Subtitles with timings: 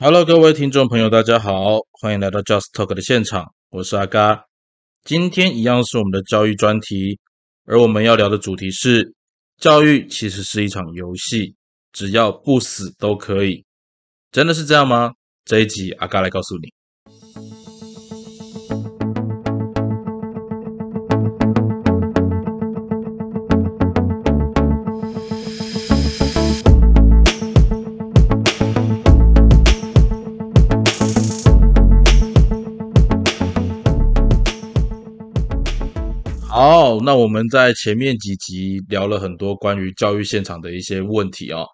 [0.00, 4.44] Hello，各位听众朋友，大家好，欢迎来到 Just Talk 的现场，我是阿嘎。
[5.02, 7.18] 今天一样是我们的教育专题，
[7.64, 9.12] 而我们要聊的主题是：
[9.56, 11.56] 教育其实是一场游戏，
[11.90, 13.64] 只要不死都可以。
[14.30, 15.14] 真的是这样吗？
[15.44, 16.72] 这一集阿嘎来告诉你。
[37.02, 41.66] 那我们在前面几集聊了很多关于教育现场的一些问题哦，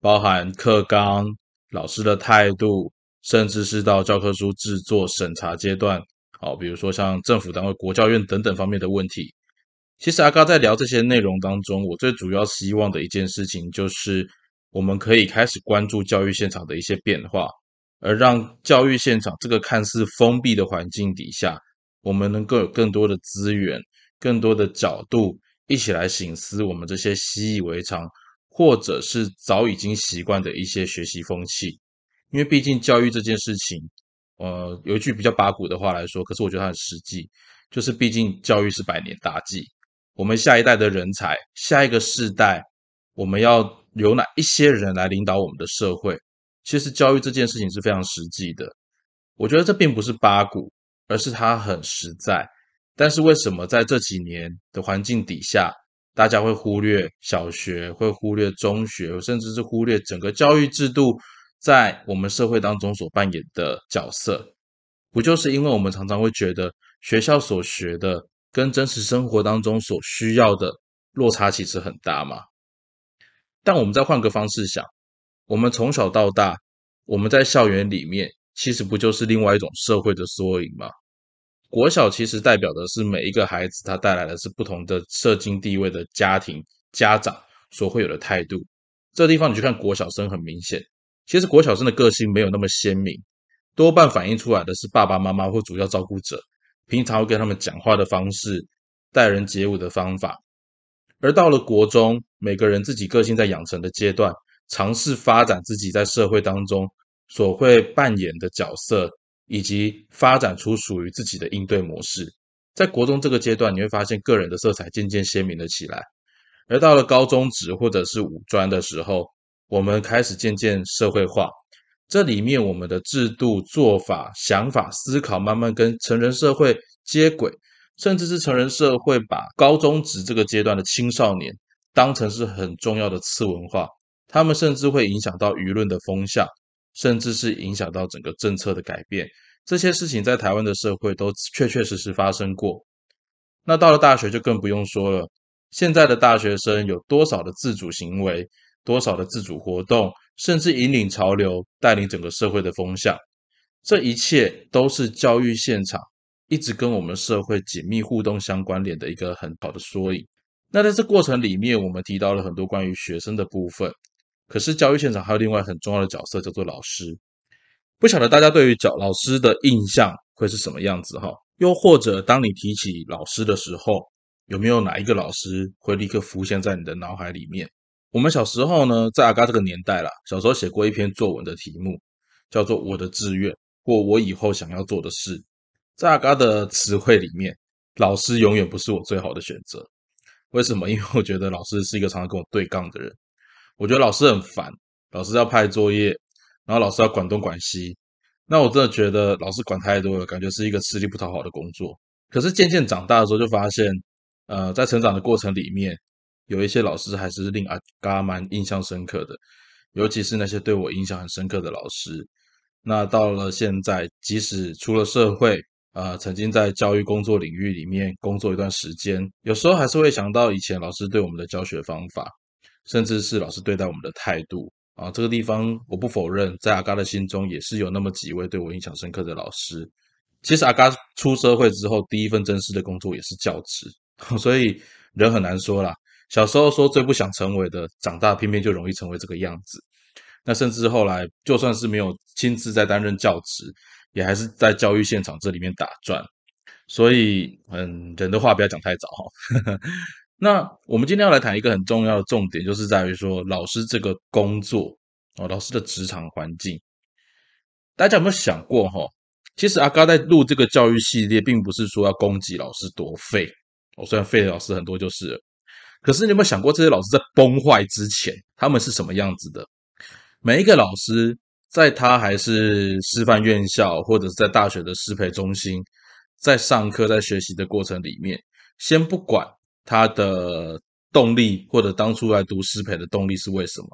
[0.00, 1.26] 包含课纲、
[1.70, 6.00] 老师的态度，甚至是到教科书制作审查阶段，
[6.38, 9.34] 好，比如说像政府单位、国教院等等方面的问题。
[9.98, 14.26] 其实阿高在聊这些内容当中，我最主要希望的一件事情就是，
[14.70, 17.46] 我们可以开始关注教育现场的一些变化，
[18.00, 21.56] 而让教育现场这个看似封闭的环境底下，
[22.00, 23.80] 我们能够有更多的资源。
[24.22, 28.06] 更多的角度一起来醒思我们这些习以为常，
[28.48, 31.80] 或者是早已经习惯的一些学习风气。
[32.30, 33.78] 因为毕竟教育这件事情，
[34.36, 37.28] 呃，有一句比较八股的话来说，可是我觉得它很实际，
[37.68, 39.64] 就是毕竟教育是百年大计。
[40.14, 42.62] 我们下一代的人才，下一个世代，
[43.14, 46.16] 我们要有哪一些人来领导我们的社会？
[46.62, 48.72] 其实教育这件事情是非常实际的。
[49.36, 50.70] 我觉得这并不是八股，
[51.08, 52.46] 而是它很实在。
[52.94, 55.72] 但是为什么在这几年的环境底下，
[56.14, 61.18] 大家会忽略小学，会忽略中学，甚至是忽略整个教育制度
[61.58, 64.46] 在我们社会当中所扮演的角色？
[65.10, 70.70] 不就是因为我们常常会觉得学校所学的跟真实生活当中所需要的
[71.12, 72.42] 落差其实很大吗？
[73.64, 74.84] 但我们再换个方式想，
[75.46, 76.56] 我们从小到大，
[77.04, 80.88] 我们在校园里面，其实不就是另外一种社会的缩影吗？
[81.72, 86.62] 国小其实代表的是每一个孩子，他带来的是不同的社经地位的家庭
[86.92, 87.34] 家长
[87.70, 88.62] 所会有的态度。
[89.14, 90.78] 这地方你去看国小生，很明显，
[91.24, 93.18] 其实国小生的个性没有那么鲜明，
[93.74, 96.38] 多半反映出来的是爸爸妈妈或主要照顾者
[96.88, 98.62] 平常会跟他们讲话的方式、
[99.10, 100.36] 待人接物的方法。
[101.20, 104.30] 而到了国中，每个人自己个性在养成的阶段，
[104.68, 106.86] 尝试发展自己在社会当中
[107.28, 109.10] 所会扮演的角色。
[109.46, 112.26] 以及发展出属于自己的应对模式，
[112.74, 116.02] 在国中这个阶段，你会发现个人的色彩渐渐鲜明了起来。
[116.68, 119.26] 而到了高中职或者是五专的时候，
[119.68, 121.48] 我们开始渐渐社会化，
[122.08, 126.74] 这里面我们的制度、做法、想法、思考慢慢跟成人社会
[127.04, 127.52] 接轨，
[127.98, 131.52] 甚至是成人社会把高中职这个阶段的青少年
[131.92, 133.86] 当成是很重要的次文化，
[134.28, 136.46] 他们甚至会影响到舆论的风向。
[136.94, 139.26] 甚至是影响到整个政策的改变，
[139.64, 142.84] 这些事情在台湾的社会都确确实实发生过。
[143.64, 145.26] 那到了大学就更不用说了，
[145.70, 148.46] 现在的大学生有多少的自主行为，
[148.84, 153.16] 多少的自主活动，甚至引领潮流，带领整个社会的风向，
[153.84, 156.00] 这一切都是教育现场
[156.48, 160.26] 一直跟我们社会紧密互动相关联的一个很好的缩影。
[160.70, 163.92] 那在这过程里面，我们提到了很多关于学生的部分。
[164.48, 167.18] 可是教育现场还有另外很重要的角色，叫做老师。
[167.98, 171.32] 不晓得大家对于教老师的印象会是什么样子哈？
[171.58, 174.02] 又或者当你提起老师的时候，
[174.46, 177.70] 有没有哪一个老师会立刻浮现在你的脑海里面？
[178.10, 181.98] 我们小时候呢，在阿嘎这个年代啦，小时候写过一篇作文的题目，
[182.50, 183.50] 叫做《我的志愿》
[183.84, 185.42] 或我以后想要做的事。
[185.96, 187.56] 在阿嘎的词汇里面，
[187.96, 189.88] 老师永远不是我最好的选择。
[190.50, 190.90] 为什么？
[190.90, 193.10] 因为我觉得老师是一个常常跟我对杠的人。
[193.82, 194.70] 我觉得老师很烦，
[195.10, 196.16] 老师要派作业，
[196.64, 197.96] 然后老师要管东管西，
[198.46, 201.98] 那我真的觉得老师管太多了，感觉是一个吃力不讨好的工作。
[202.30, 203.92] 可是渐渐长大的时候，就发现，
[204.46, 205.96] 呃，在成长的过程里面，
[206.46, 209.34] 有一些老师还是令阿嘎蛮印象深刻的，
[209.94, 212.24] 尤其是那些对我印象很深刻的老师。
[212.82, 215.60] 那到了现在，即使出了社会，
[215.94, 222.30] 呃，曾经在教育工作领域里面工作一段时间，有时候还是会想到以前老师对我们的教学方法。
[222.86, 229.88] 甚至是老师对待我们的态度啊，这个地方我不否认，在阿嘎的心中也是有那么几位对我印象深刻的老师。
[230.42, 233.86] 其实阿嘎出社会之后，第一份正式的工作也是教职，
[234.38, 234.80] 所以
[235.14, 235.94] 人很难说啦。
[236.28, 239.78] 小时候说最不想成为的，长大偏偏就容易成为这个样子。
[240.44, 243.72] 那甚至后来，就算是没有亲自在担任教职，
[244.12, 246.24] 也还是在教育现场这里面打转。
[246.88, 249.78] 所以，嗯，人的话不要讲太早哈。
[250.44, 254.92] 那我们今天要来谈一个很重要的重点，就是在于说老师这个工作
[255.36, 256.76] 哦，老师的职场环境。
[257.94, 259.06] 大家有没有想过哈？
[259.54, 263.48] 其实阿嘎在录这个教育系列，并不是说要攻击老师多废。
[263.96, 265.40] 我虽然废的老师很多，就是，
[266.00, 269.64] 可是你有没有想过，这些老师在崩坏之前，他们是什么样子的？
[270.40, 271.38] 每一个老师，
[271.70, 275.80] 在他还是师范院校或者是在大学的师培中心，
[276.40, 278.36] 在上课、在学习的过程里面，
[278.78, 279.46] 先不管
[279.84, 280.80] 他的
[281.12, 283.88] 动力或者当初来读师培的动力是为什么。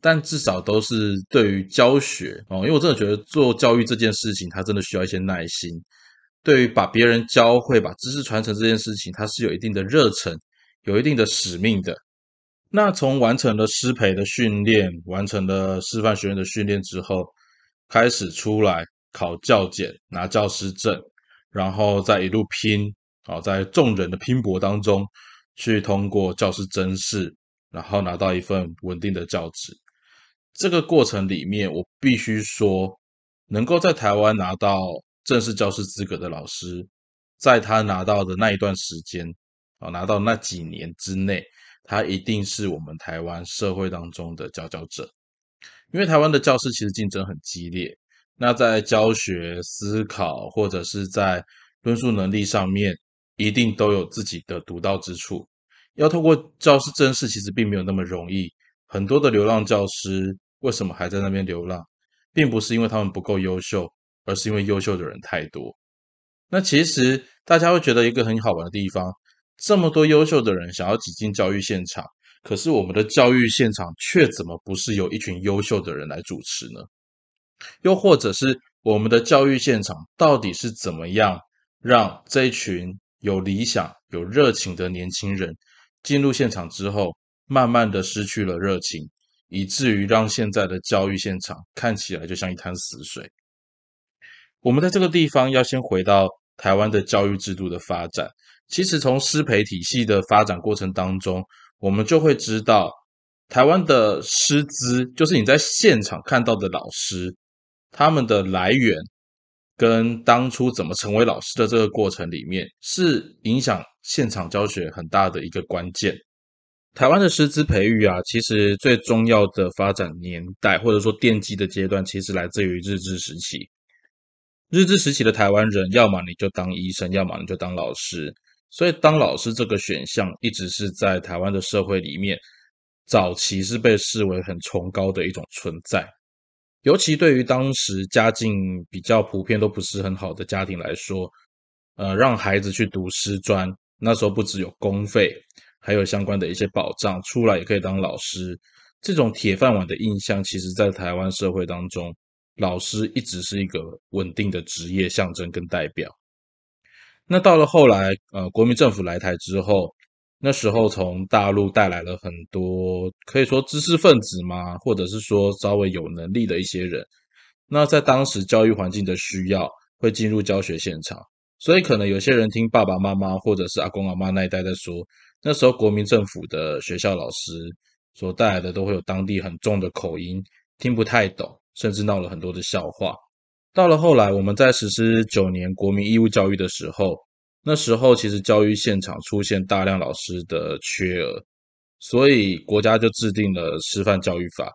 [0.00, 5.70] 但至少都是对于教学哦，因为我真的觉得做教育这件事情，它真的需要一些耐心。
[6.42, 10.36] 对于把别人教会、把知识传承这件事情，它是有一定的热忱、
[10.82, 11.96] 有一定的使命的。
[12.68, 17.24] 那从完成了师培的训练、完成了师范学院的训练之后，
[17.88, 21.00] 开始出来考教检、拿教师证，
[21.52, 22.92] 然后再一路拼
[23.24, 25.06] 啊，在众人的拼搏当中
[25.56, 27.34] 去通过教师甄试，
[27.70, 29.72] 然后拿到一份稳定的教职。
[30.54, 32.98] 这个过程里面，我必须说，
[33.46, 34.78] 能够在台湾拿到
[35.24, 36.86] 正式教师资格的老师，
[37.38, 39.26] 在他拿到的那一段时间，
[39.78, 41.42] 啊，拿到那几年之内，
[41.84, 45.08] 他一定是我们台湾社会当中的佼佼者。
[45.92, 47.96] 因为台湾的教师其实竞争很激烈，
[48.36, 51.44] 那在教学、思考或者是在
[51.82, 52.94] 论述能力上面，
[53.42, 55.46] 一定都有自己的独到之处。
[55.94, 58.48] 要透过教师甄试，其实并没有那么容易。
[58.86, 61.82] 很多的流浪教师为什么还在那边流浪，
[62.32, 63.86] 并不是因为他们不够优秀，
[64.24, 65.76] 而是因为优秀的人太多。
[66.48, 69.10] 那其实大家会觉得一个很好玩的地方，
[69.56, 72.04] 这么多优秀的人想要挤进教育现场，
[72.42, 76.80] 可是我们的教育现场却怎么不是由一群优秀的人来主持呢？
[77.82, 81.38] 又或者是我们的教育现场到底是怎么样
[81.80, 85.52] 让这一群有理想、有热情的年轻人
[86.04, 87.16] 进入现场之后？
[87.46, 89.10] 慢慢的失去了热情，
[89.48, 93.28] 以至于让现在的教育现场看起来就像一滩死水。
[94.60, 98.26] 我们在这个地方要先回到台湾的教育制度的发展。
[98.68, 101.44] 其实从师培体系的发展过程当中，
[101.78, 102.90] 我们就会知道，
[103.48, 107.34] 台湾的师资，就是你在现场看到的老师，
[107.90, 108.96] 他们的来源
[109.82, 116.16] 跟当初怎么成为老师的这个过程里面，是影响现场教学很大的一个关键。
[116.94, 123.68] 台湾的师资培育啊，其实最重要的发展年代，或者说奠基的阶段，其实来自于日治时期。
[124.70, 128.32] 日治时期的台湾人，要么你就当医生，要么你就当老师。
[128.70, 132.38] 所以，当老师这个选项，一直是在台湾的社会里面，
[133.06, 136.08] 早期是被视为很崇高的一种存在。
[136.82, 141.30] 尤其对于当时家境比较普遍都不是很好的家庭来说，
[141.96, 143.68] 呃，让孩子去读师专，
[143.98, 145.34] 那时候不只有公费。
[145.84, 148.56] 还有相关的一些保障，出来也可以当老师，
[149.00, 152.14] 这种铁饭碗的印象，其实在台湾社会当中，
[152.54, 153.80] 老师一直是一个
[154.10, 156.08] 稳定的职业象征跟代表。
[157.26, 159.92] 那到了后来，呃，国民政府来台之后，
[160.44, 167.00] 那时候从大陆带来了很多可以说知识分子嘛，或者是说稍微有能力的一些人，
[167.68, 171.20] 那在当时教育环境的需要，会进入教学现场，
[171.60, 174.94] 所以可能有些人听爸爸妈妈或者是阿公阿妈那一代在说。
[175.44, 177.52] 那时候，国民政府的学校老师
[178.14, 180.42] 所带来的都会有当地很重的口音，
[180.78, 183.14] 听不太懂，甚至闹了很多的笑话。
[183.72, 187.16] 到了后来，我们在实施九年国民义务教育的时候，
[187.64, 191.42] 那时候其实教育现场出现大量老师的缺额，
[192.00, 194.72] 所以国家就制定了师范教育法。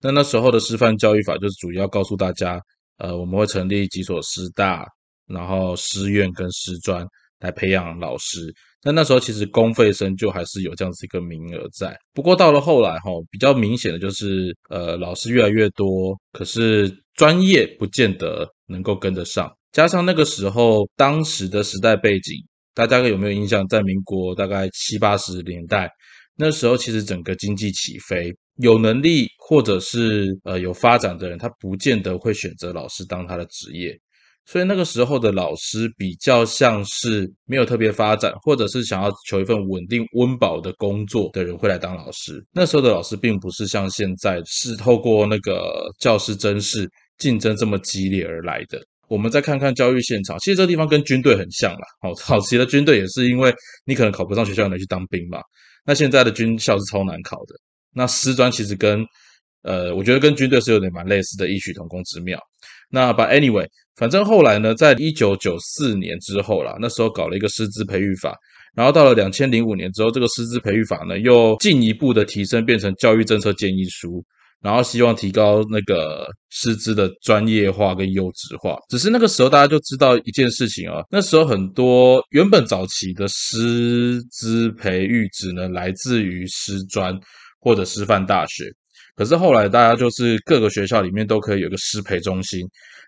[0.00, 2.60] 那那时候的师范教育法就是主要告诉大家，
[2.98, 4.86] 呃，我们会成立几所师大，
[5.26, 7.04] 然后师院跟师专
[7.40, 8.54] 来培养老师。
[8.84, 22.34] 那那时候其实公费生就还是有这样子一个名额在，不过到了后来哈，比较明显的就是，呃，老师越来越多，可是专业不见得能够跟得上，加上那个时候当时的时代背景，
[22.74, 23.66] 大家有没有印象？
[23.66, 25.90] 在民国大概七八十年代，
[26.36, 33.98] 那时候其实整个经济起飞，有能力或者是呃有发展的人，他不见得会选择老师当他的职业。
[34.46, 42.42] 所以那个时候的老师比较像是没有特别发展，或者是想要求一份稳定温饱的工作的人会来当老师。
[42.50, 48.80] 那时候的老师并不是像现在是透过那个教师甄试竞争这么激烈而来的。
[49.08, 51.80] 我们再看看教育现场，其实这地方跟军队很像啦。
[52.02, 53.54] 好，早期的军队也是因为
[53.86, 55.40] 你可能考不上学校，能去当兵嘛。
[55.86, 57.54] 那现在的军校是超难考的。
[57.94, 59.02] 那师专其实跟
[59.62, 62.38] 呃，我觉得跟军队是有点蛮类似的异曲同工之妙。
[62.90, 68.36] 那 But anyway，反正后来呢，在一九九四年之后啦，那时候搞了一个师资培育法，
[68.74, 74.22] 然后到了两千零五年之后，这个师资培育法呢又进一步的提升，变成教育政策建议书。
[74.60, 78.76] 然后希望提高那个师资的专业化跟优质化。
[78.88, 87.16] 只是那个时候大家就知道一件事情啊，那时候很多原本早期的师资培育只能来自于师专
[87.60, 88.64] 或者师范大学，
[89.18, 92.60] 可是后来大家就是各个学校里面都可以有个师培中心。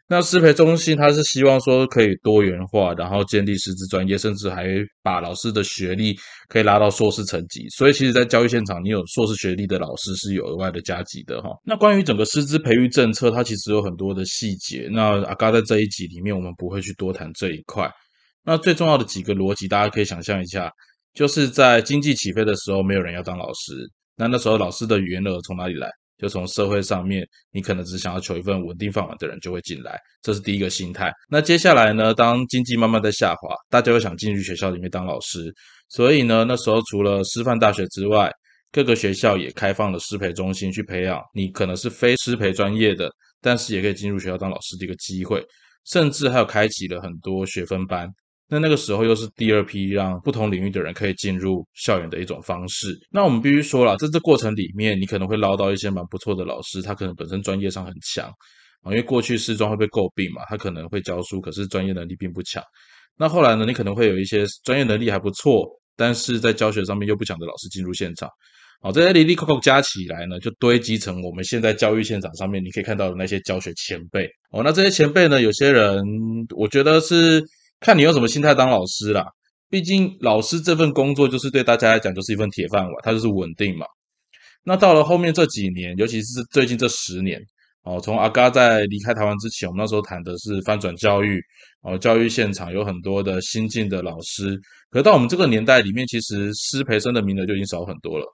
[0.09, 4.67] 那师培中心，他是希望说可以多元化，然后建立师资专业，甚至还
[5.05, 6.17] 把老师的学历
[6.49, 7.69] 可以拉到硕士层级。
[7.69, 11.51] 所以，其实，在教育现场，你有硕士学历的老师是有额外的加级的哈。
[11.65, 14.89] 那关于整个师资培育政策，它其实有很多的细节。
[14.91, 17.89] 那阿嘎在这一集里面，我们不会去多谈这一块。
[18.45, 20.69] 那最重要的几个逻辑，大家可以想象一下，
[21.15, 25.89] 就是在经济起飞的时候，没有人要当老师，那那时候老师的员额从哪里来？
[26.21, 31.11] 就从社会上面，你可能只想要求一份稳定饭碗的人就会进来，这是第一个心态。
[31.31, 32.13] 那接下来呢？
[32.13, 35.53] 当经济慢慢在下滑，大家又想进去学校里面当老师，
[35.89, 38.31] 所以呢，那时候除了师范大学之外，
[38.71, 43.11] 各个学校也开放了师培中心去培养你可能是非师培专业的，
[43.41, 45.43] 但是也可以进入学校当老师的一个机会，
[45.87, 48.09] 甚至还有开启了很多学分班。
[48.51, 52.99] 那那个时候又是第二批让不同领域的人可以进入校园的一种方式。
[53.09, 58.27] 那我们必须说了，在这过程里面，你可能会捞到一些蛮不错的老师，他可能本身专业上很强
[58.83, 62.61] 啊，因为过去师专会被诟病嘛，他可能会教书，可是专业能力并不强。
[63.17, 65.65] 那后来呢，你可能会有一些专业能力还不错，
[65.97, 68.29] 但是在教学上面又不强的老师进入现场，
[68.83, 74.61] 好，这些里里扣扣加起来呢，就堆积成我们现在教育现场上面你可以看到的那些教学前辈哦。
[74.65, 76.03] 那这些前辈呢，有些人
[76.57, 77.45] 我觉得是。
[77.81, 79.25] 看你用什么心态当老师啦，
[79.71, 83.87] 毕竟老师这份工作就是对大家来讲就是一份铁饭碗，它就是稳定嘛。
[84.63, 87.41] 那到了后面这几年，尤其是最近这十年，
[87.85, 91.41] 哦，从阿嘎在离开台湾之前，我们那时候谈的是翻转教育，
[91.81, 94.61] 哦，教育现场有很多的新进的老师，
[94.91, 98.27] 可到我们这个年代里面，其实师培生的名额就已经少很多了。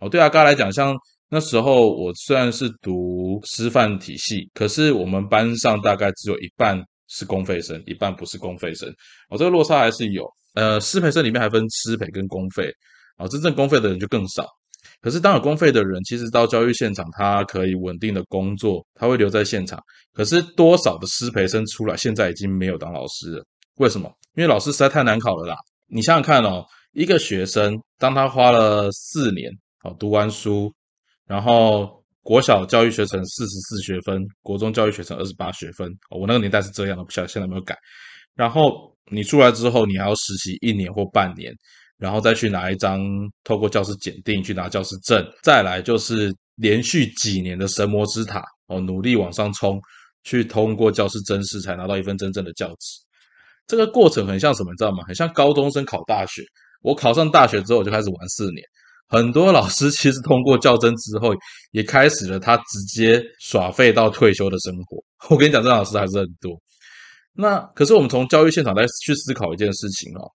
[0.00, 0.96] 哦，对阿嘎来讲，像
[1.28, 6.82] 那时候我虽然是读师范体系，可是我们班上大概只有一半。
[7.08, 8.88] 是公费生，一半不是公费生，
[9.30, 10.26] 哦，这个落差还是有。
[10.54, 12.72] 呃，师培生里面还分师培跟公费，
[13.18, 14.46] 哦，真正公费的人就更少。
[15.02, 19.78] 可是当有公费的人，其实到教育现场，他可以稳定的工作，他会留在现场。
[20.14, 23.44] 可是多少的师培生出来，现在已经没有当老师了。
[23.76, 24.10] 为什么？
[24.34, 25.56] 因为老师实在太难考了啦。
[25.88, 29.50] 你想想看哦，一个学生，当他花了四年，
[29.84, 30.72] 哦，读完书，
[31.26, 31.95] 然后。
[32.26, 35.88] 国小教育学程四十四学分，国中教育学程二十八学分。
[36.10, 37.78] 我那个年代是这样的，不晓得现在有没有改。
[38.34, 41.54] 然后你出来之后，你还要实习一年或半年，
[41.98, 43.00] 然后再去拿一张
[43.44, 49.80] 透过教师检定去拿教师证，再来就是连续几年的神魔之塔哦，努力往上冲，
[50.24, 53.00] 去通过教师甄试才拿到一份真正的教职。
[53.68, 55.04] 这个过程很像什么，你知道吗？
[55.06, 56.42] 很像高中生考大学。
[56.82, 58.64] 我考上大学之后，我就开始玩四年。
[59.08, 61.32] 很多老师其实通过较真之后，
[61.70, 65.02] 也开始了他直接耍废到退休的生活。
[65.30, 66.60] 我跟你讲，这老师还是很多。
[67.32, 70.26] 那可是我们从教育现场再去思考一件事情哦，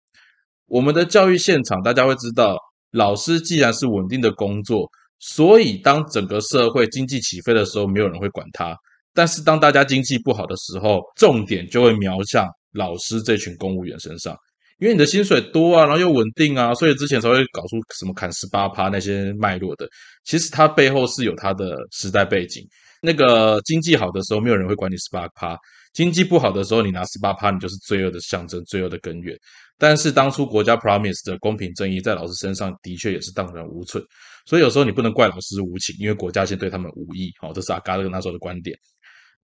[0.67, 2.57] 我们的教育现场，大家会知道，
[2.93, 8.75] 老师既然是稳定的工作，所以当整个社会经济起飞的时候，没有人会管他；
[9.15, 14.37] 但是当大家经济不好的时候，重点就会瞄向老师这群公务员身上。
[14.81, 19.87] 因为你的薪水多啊，然后又稳定啊，所以之前才会搞出什么砍十八趴那些脉络的。
[20.25, 22.67] 其实它背后是有它的时代背景。
[23.03, 25.55] 那个经济好的时候，没有人会管你十八趴；
[25.93, 29.35] 经济不好的时候，你拿十八趴，你就是罪恶的象征，罪恶的根源。
[29.79, 34.03] 但是当初国家 promise 的公平正义在老师身上的确也是荡然无存，
[34.47, 37.31] 所以有时候你不能怪老师无情，因为国家先对他们无义。
[37.39, 38.75] 好，这是阿嘎勒那时候的观点。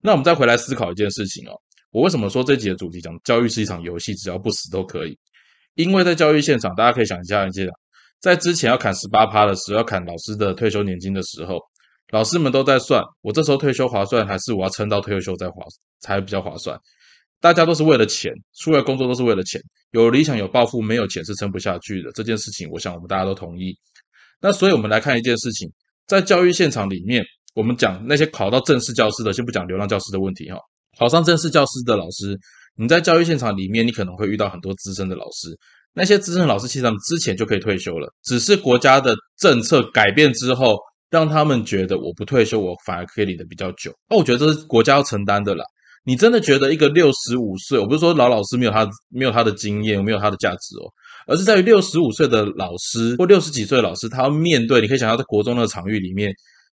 [0.01, 1.53] 那我们再回来思考一件事情哦，
[1.91, 5.17] 我为什么说这集的主题讲教育是一场游戏，只要不死都可以？
[5.77, 7.45] 因为在教育现场，大家可以想一下，
[8.19, 11.59] 在之前要砍十八趴的时候，要砍老师的退休年金的时候，
[12.11, 15.63] 老师们都在算，我这时候退休划算，还是我要撑到退休再划
[15.99, 16.75] 才比较划算？
[17.39, 22.11] 大家都是为了钱，出来工作都是为了钱，有理想有抱负，没有钱是撑不下去的。
[22.13, 23.77] 这件事情，我想我们大家都同意。
[24.41, 25.71] 那所以，我们来看一件事情，
[26.07, 30.57] 在教育现场里面，我们讲那些考到正式教师的，先不讲流浪教师的问题哈，
[30.97, 32.35] 考上正式教师的老师。
[32.77, 35.49] 你在教育现场里面，你可能会遇到很多资深的老师。
[35.93, 40.77] 那些资深老师其实他们之前就可以退休了，只是国家的政策改变之后，
[41.09, 43.91] 让他们觉得我不退休，我反而可以领的比较久。
[44.07, 45.65] 那我觉得这是国家要承担的啦。
[46.05, 50.85] 你真的觉得一个六十五岁，我不是说老老师没有他没有他的经验，没有他的价值哦，
[51.25, 56.31] 而是在于六十五岁的老师或六十几岁的老师，他要面对，你可以想象在国中那个场域里面，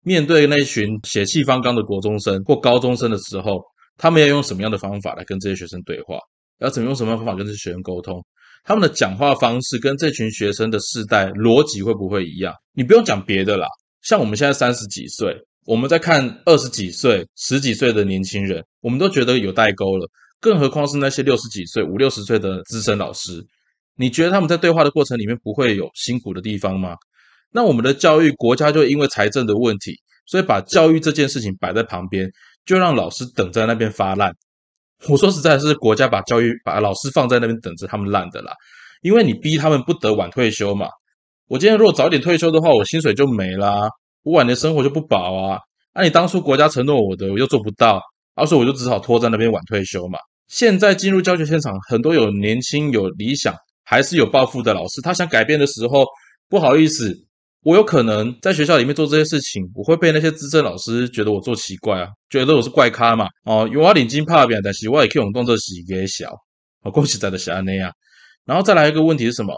[0.04, 3.60] 面对那群血气方刚的国中生或高中生的时候。
[3.98, 6.18] 他们要用什么样的方法来跟这些学生对话？
[6.60, 8.24] 要怎么用什么样的方法跟这些学生沟通？
[8.64, 12.54] 他们的讲话方式跟这群学生的世代逻辑会不会一样？
[12.72, 13.66] 你不用讲别的啦，
[14.02, 20.08] 像我们现在三十几岁，我们在看二十几岁、十几岁的年轻人，我们都觉得有代沟了，
[20.40, 23.44] 更何况是那些六十几岁、五六十岁的资深老师？
[23.96, 26.96] 你觉得他们在对话的过程里面不会有辛苦的地方吗？
[27.50, 29.94] 那我们的教育国家就因为财政的问题，
[30.26, 32.30] 所以把教育这件事情摆在旁边，
[32.68, 34.30] 就让老师等在那边发烂。
[35.08, 38.52] 我说实在，是国家把教育把老师放在那边等着他们烂的啦，
[39.00, 40.86] 因为你逼他们不得晚退休嘛。
[41.48, 43.88] 我今天如果早点退休的话，我薪水就没啦，
[44.22, 45.58] 我晚年生活就不保啊。
[45.94, 48.02] 那你当初国家承诺我的，我又做不到，
[48.34, 50.18] 而且我就只好拖在那边晚退休嘛。
[50.48, 56.04] 现在进入教学现场，很多有年轻、有理想，还是有抱负的老师，他想改变的时候，
[56.50, 57.14] 不好意思。
[57.62, 63.26] 我有可能在学校里面做这些事情，我会被那些资深老师觉得我做奇怪啊，觉得我是怪咖嘛。
[63.44, 66.30] 哦，有我领金怕别人，但是我也可以用动作洗给小。
[66.82, 67.92] 哦，恭喜在的小安那样。
[68.44, 69.52] 然后再来一个问题是什么？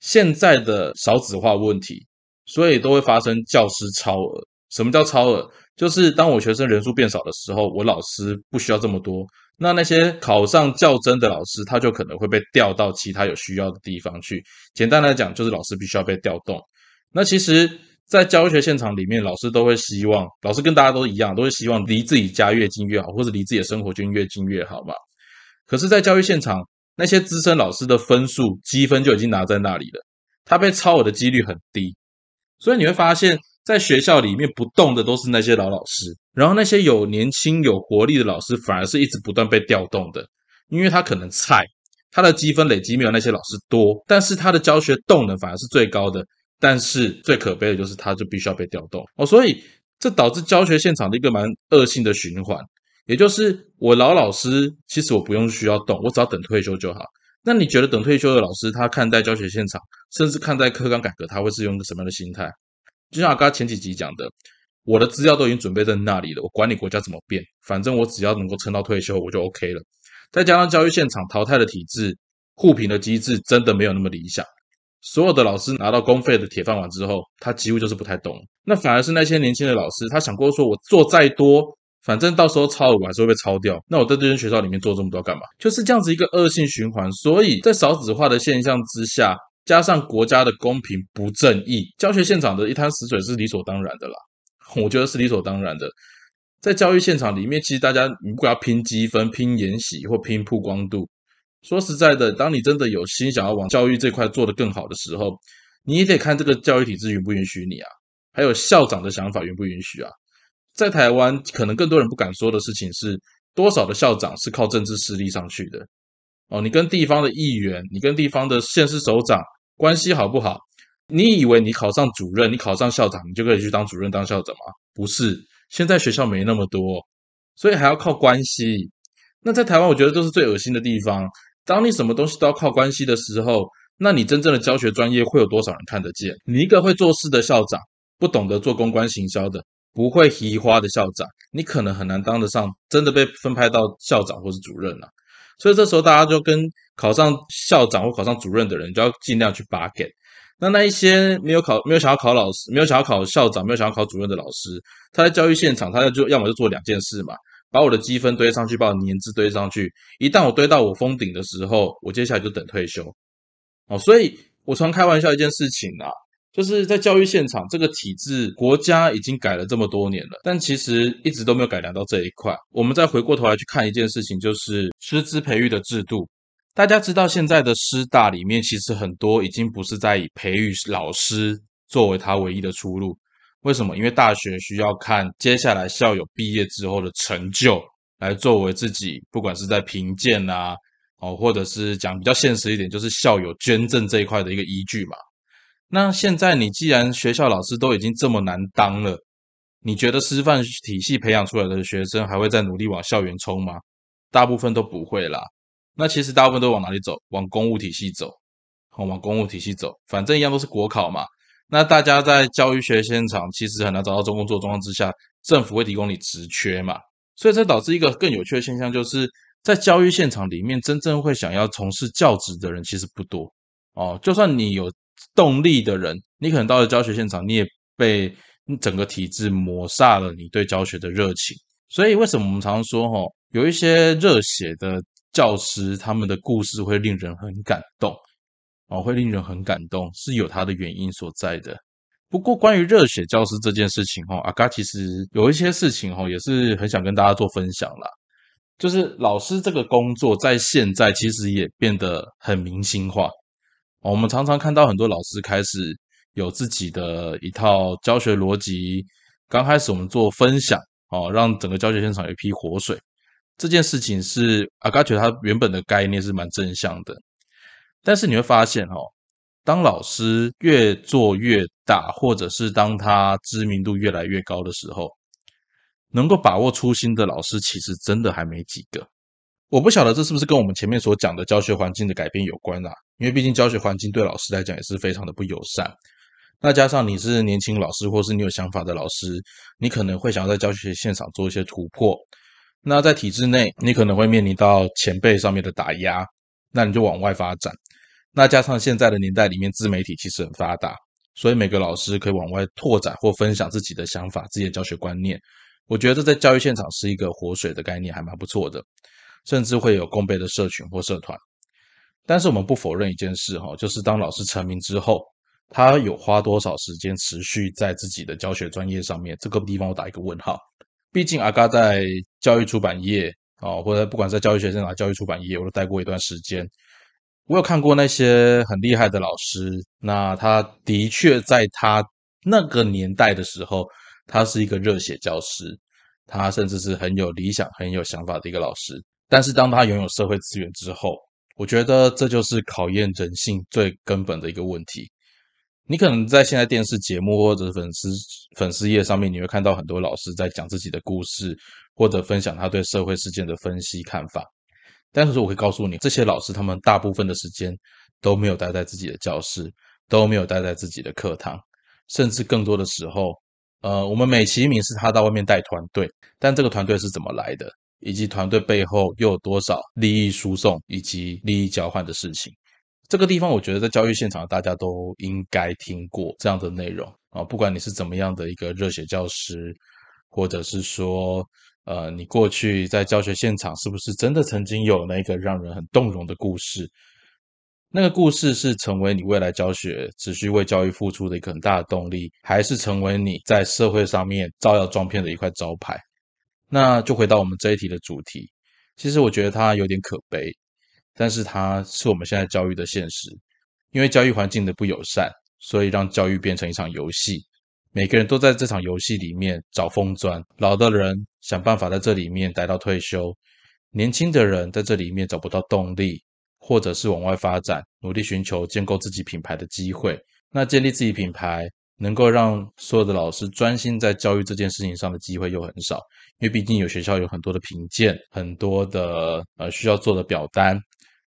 [0.00, 2.06] 现在的少子化问题，
[2.46, 4.46] 所以都会发生教师超额。
[4.70, 5.48] 什么叫超额？
[5.76, 9.24] 就是当我学生人数变少的时候，我老师不需要这么多。
[9.56, 14.42] 那那些考上教真的老师，他就可能会被调到其他有需要的地方去。
[14.74, 16.60] 简单来讲，就是老师必须要被调动。
[17.12, 17.70] 那其实，
[18.06, 24.94] 在教学现场里面，老师都会希望，老师跟大家都一样，都会希望离自己家越近越好，或者离自己的生活圈越近越好嘛。
[25.66, 26.60] 可是，在教育现场，
[26.96, 30.00] 那些资深老师的分数积分就已经拿在那里了，
[30.44, 31.94] 他被超额的几率很低。
[32.58, 40.26] 所以你会发现，在学校里面不动的都是那些老老师，然后那些有年轻有活力的老师，反而是一直不断被调动的，
[40.68, 41.64] 因为他可能菜，
[42.10, 46.24] 他的积分累积没有那些老师多，但是他的教学动能反而是最高的。
[46.60, 49.62] 但是最可悲的就是，他就必须要被调动哦，所以
[49.98, 52.58] 这导致教学现场的一个蛮恶性的循环。
[53.06, 57.00] 也就是我老老师，其实我不用需要动，我只要等退休就好。
[57.42, 59.80] 那你觉得等退休的老师，他看待教学现场，
[60.14, 62.50] 甚至看待课纲改革，他会是用个什么样的心态？
[63.10, 64.28] 就像我刚前几集讲的，
[64.84, 69.80] 我的资料都已经准备在那里了，我管你国家怎么变，反正我只要能够撑到退休，我就 OK 了。
[70.30, 72.14] 再加上教育现场淘汰的体制、
[72.56, 74.44] 互评的机制，真的没有那么理想。
[75.00, 78.36] 所有的老师拿到公费的铁饭碗之后，他几乎就是不太动。
[78.64, 81.64] 那反而是那些年轻的老师，他想过说：“我做再多，
[82.02, 83.78] 反正到时候超额还是会被抄掉。
[83.88, 87.10] 那我在这间学校里面做这么多干嘛？”就是这样子一个恶性循环。
[87.12, 94.14] 所以在少子化的现象之下，加上国家的公平不正义，教学现场的一滩死水是理所当然的啦。
[94.82, 95.88] 我觉得是理所当然的。
[96.60, 101.08] 在教育现场里面，其实大家如果要拼积分、拼研习或拼曝光度。
[101.62, 105.36] 说实在的，当你真的有心想要往教育这块做得更好的时候，
[105.84, 107.88] 你也得看这个教育体制允不允许你啊，
[108.32, 110.10] 还有校长的想法允不允许啊。
[110.74, 113.18] 在台湾，可能更多人不敢说的事情是，
[113.54, 115.84] 多少的校长是靠政治势力上去的。
[116.48, 119.40] 哦，你跟地方的议员，你跟地方的县市首长
[119.76, 120.58] 关系好不好？
[121.08, 124.72] 你以为你考上主任，你考上校长，你就可以去当主任当校长吗？
[124.94, 125.36] 不是，
[125.70, 127.04] 现在学校没那么多，
[127.56, 128.90] 所以还要靠关系。
[129.40, 131.26] 那在台湾，我觉得这是最恶心的地方。
[131.68, 136.34] 当你什么东西都要靠关系的时候，那你真正的教学专业会有多少人看得见？
[136.46, 137.78] 你一个会做事的校长，
[138.18, 145.08] 不懂得做公关行销的，不会移花的校长，你可能很难当得上真的被分派到校长或是主任了。
[145.58, 146.58] 所以这时候大家就跟
[146.96, 150.08] 考上校长或考上主任的人，就要尽量去拔给。
[150.58, 157.34] 那那一些没有考、没有想要考老师、没有想要考校长、没有想要考主任的老师，他在教育现场，他就要么就做两件事嘛。
[157.70, 159.92] 把我的积分堆上去，把我年资堆上去。
[160.18, 163.14] 一旦我堆到我封顶的时候，我接下来就等退休。
[163.88, 166.10] 哦，所以我常开玩笑一件事情啊，
[166.52, 172.54] 就是在教育现场这个体制，国家已经改了这么多年了，但其实一直都没有改良到这一块。
[172.72, 176.28] 我们再回过头来去看一件事情，就是师资培育的制度。
[176.74, 183.16] 大家知道，现在的师大里面，其实很多已经不是在以培育老师作为他唯一的出路。
[183.62, 183.96] 为什么？
[183.96, 187.82] 因为大学需要看接下来校友毕业之后的成就，
[188.18, 190.74] 来作为自己不管是在评鉴啊，
[191.18, 195.16] 哦，或者是讲比较现实一点，就是校友捐赠这一块的一个依据嘛。
[195.88, 199.18] 那现在你既然学校老师都已经这么难当了，
[199.80, 203.74] 你觉得师范体系培养出来的学生还会再努力往校园冲吗？
[204.30, 205.40] 大部分都不会啦。
[205.94, 207.16] 那其实大部分都往哪里走？
[207.30, 208.30] 往公务体系走，
[208.96, 211.24] 往公务体系走，反正一样都是国考嘛。
[211.70, 216.96] 那大家在教育学现场其实很难找到中工作状况之下，政府会提供你职缺嘛？
[217.36, 219.28] 所以这导致一个更有趣的现象，就是
[219.62, 223.52] 在教育现场里面，真正会想要从事教职的人其实不多
[223.94, 224.18] 哦。
[224.22, 224.90] 就算你有
[225.34, 228.34] 动力的人，你可能到了教学现场，你也被
[228.80, 231.56] 整个体制抹煞了你对教学的热情。
[231.90, 233.20] 所以为什么我们常说，哈，
[233.52, 235.00] 有一些热血的
[235.32, 238.14] 教师，他们的故事会令人很感动。
[238.88, 241.76] 哦，会令人很感动，是有它的原因所在的。
[242.30, 248.08] 不过，关于热血教师这件事情，哈，阿嘎其实有一些事情，哈，也是很想跟大家做分享啦。
[248.78, 253.30] 就是老师这个工作，在现在其实也变得很明星化。
[254.00, 255.96] 我们常常看到很多老师开始
[256.34, 259.04] 有自己的一套教学逻辑。
[259.48, 260.78] 刚开始我们做分享，
[261.10, 262.96] 哦，让整个教学现场有一批活水。
[263.56, 267.14] 这件事情是阿嘎觉得他原本的概念是蛮正向的，
[268.02, 268.94] 但是你会发现，哈。
[269.64, 275.10] 当老师越做越大，或者是当他知名度越来越高的时候，
[276.10, 279.06] 能够把握初心的老师其实真的还没几个。
[279.68, 282.90] 我不晓得这是不是跟我们前面所讲的教学环境的改变有关啊？
[283.18, 285.92] 因为毕竟教学环境对老师来讲也是非常的不友善。
[286.60, 289.38] 那加上你是年轻老师，或是你有想法的老师，
[289.76, 292.16] 你可能会想要在教学现场做一些突破。
[292.80, 296.24] 那在体制内，你可能会面临到前辈上面的打压，
[296.72, 297.70] 那你就往外发展。
[298.32, 300.94] 那加上现在的年代里面，自媒体其实很发达，
[301.34, 305.40] 所以每个老师可以往外拓展或分享自己的想法、自己的教学观念。
[305.86, 308.82] 我觉得这在教育现场是一个活水的概念，还蛮不错的。
[309.44, 311.38] 甚至会有共备的社群或社团。
[312.26, 315.22] 但是我们不否认一件事哈，就是当老师成名之后，
[315.70, 319.34] 他有花多少时间持续在自己的教学专业上面？
[319.40, 320.58] 这个地方我打一个问号。
[321.12, 322.04] 毕竟阿嘎在
[322.40, 326.68] 教育出版业啊，或者不管在教育学生啊、教育出版业，我都待过一段时间。
[327.48, 332.04] 我有看过那些很厉害的老师，那他的确在他
[332.44, 333.86] 那个年代的时候，
[334.26, 335.64] 他是一个热血教师，
[336.26, 339.02] 他甚至是很有理想、很有想法的一个老师。
[339.30, 341.16] 但是当他拥有社会资源之后，
[341.56, 345.10] 我觉得这就是考验人性最根本的一个问题。
[345.86, 348.10] 你可能在现在电视节目或者粉丝
[348.58, 351.56] 粉丝页上面，你会看到很多老师在讲自己的故事，
[351.94, 354.44] 或者分享他对社会事件的分析看法。
[355.12, 357.74] 但是我可以告诉你，这些老师他们大部分的时间
[358.20, 359.72] 都没有待在自己的教室，
[360.08, 361.58] 都没有待在自己的课堂，
[362.08, 363.32] 甚至更多的时候，
[363.80, 372.52] 呃，我们美其名是他到外面带团队，但这个团队是怎么来的，以及团队背后又有多少利益输送以及利益交换的事情，
[373.08, 379.74] 这个地方我觉得在教育现场大家都应该听过这样的内容啊，不管你是怎么样的一个热血教师，
[380.28, 381.42] 或者是说。
[381.88, 386.86] 呃，你过去在教学现场是不是真的曾经有那个让人很动容的故事？
[387.88, 395.98] 那个故事是成为你未来教学持续为教育付出的一个很大的动力，还是成为你在社会上面招摇撞骗的一块招牌？
[396.68, 398.50] 那就回到我们这一题的主题。
[398.96, 400.52] 其实我觉得它有点可悲，
[401.14, 403.30] 但是它是我们现在教育的现实。
[403.92, 407.40] 因为教育环境的不友善，所以让教育变成一场游戏。
[407.90, 413.34] 每个人都在这场游戏里面找风钻，老的人想办法在这里面待到退休，
[413.90, 416.22] 年轻的人在这里面找不到动力，
[416.58, 420.18] 或者是往外发展，努力寻求建构自己品牌的机会。
[420.50, 425.96] 那建立自己品牌，能够让所有的老师专心在教育这件事情上的机会又很少，
[426.38, 430.78] 因为毕竟有学校有很多的评鉴，很多的呃需要做的表单。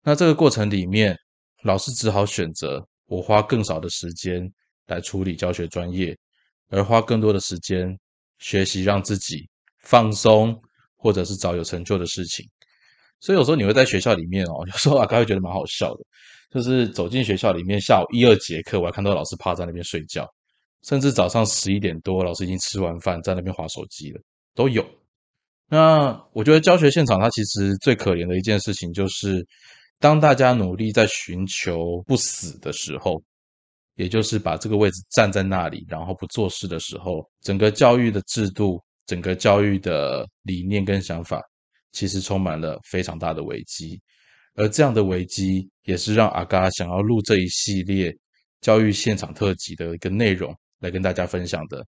[0.02, 1.16] 那这个过程里面，
[1.64, 4.50] 老师只好选择我花更少的时间
[4.86, 6.16] 来处理教学专业。
[6.70, 7.98] 而花更多的时间
[8.38, 9.48] 学习，让自己
[9.80, 10.58] 放松，
[10.96, 12.44] 或者是找有成就的事情。
[13.20, 16.04] 所以有时候你会在学校里面哦，有时候阿刚会觉得蛮好笑的，
[16.50, 20.28] 就是走进学校里面，下午一二节课，我还看到老师趴在那边睡觉，
[20.82, 24.20] 甚至早上十一点多，老师已经吃完饭，在那边划手机了，
[24.54, 24.84] 都有。
[25.68, 29.44] 那我觉得教学现场它其实最可怜的一件事情，就是
[29.98, 33.22] 当大家努力在寻求不死的时候。
[33.96, 41.42] 也就是把这个位置站在那里，然后不做事的时候，整个教育的制度、整个教育的理念跟想法，
[41.92, 44.00] 其实充满了非常大的危机。
[44.54, 48.14] 而这样的危机，也是让阿嘎想要录这一系列
[48.60, 51.84] 教育现场特辑的一个内容来跟大家分享的。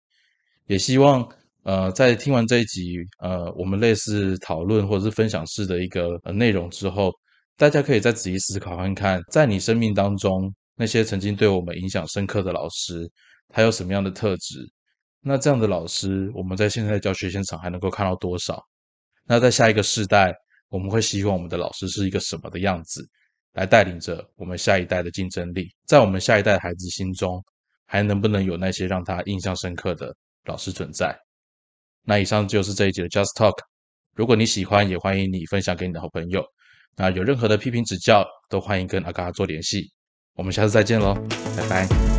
[0.68, 1.28] 也希望，
[1.64, 7.12] 呃，在听完这一集，呃，我们类似讨论或者是分享式的一个呃内容之后，
[7.58, 10.54] 大家可以再仔细思考看看，在你生命当中。
[10.76, 13.10] 那些曾经对我们影响深刻的老师，
[13.50, 14.60] 他有什么样的特质？
[15.22, 18.62] 那这样的老师，我们在现在教学现场还能够看到多少？
[19.24, 20.34] 那在下一个世代，
[20.70, 23.04] 我们会希望我们的老师是一个什么的样子，
[23.54, 25.68] 来带领着我们下一代的竞争力？
[25.88, 27.44] 在我们下一代孩子心中，
[27.88, 31.18] 还能不能有那些让他印象深刻的老师存在？
[32.04, 33.56] 那以上就是这一集的 Just Talk。
[34.14, 36.46] 如果你喜欢，也欢迎你分享给你的好朋友。
[36.96, 39.95] 那有任何的批评指教，都欢迎跟阿嘎做联系。
[40.36, 41.16] 我们下次再见喽，
[41.58, 42.15] 拜拜。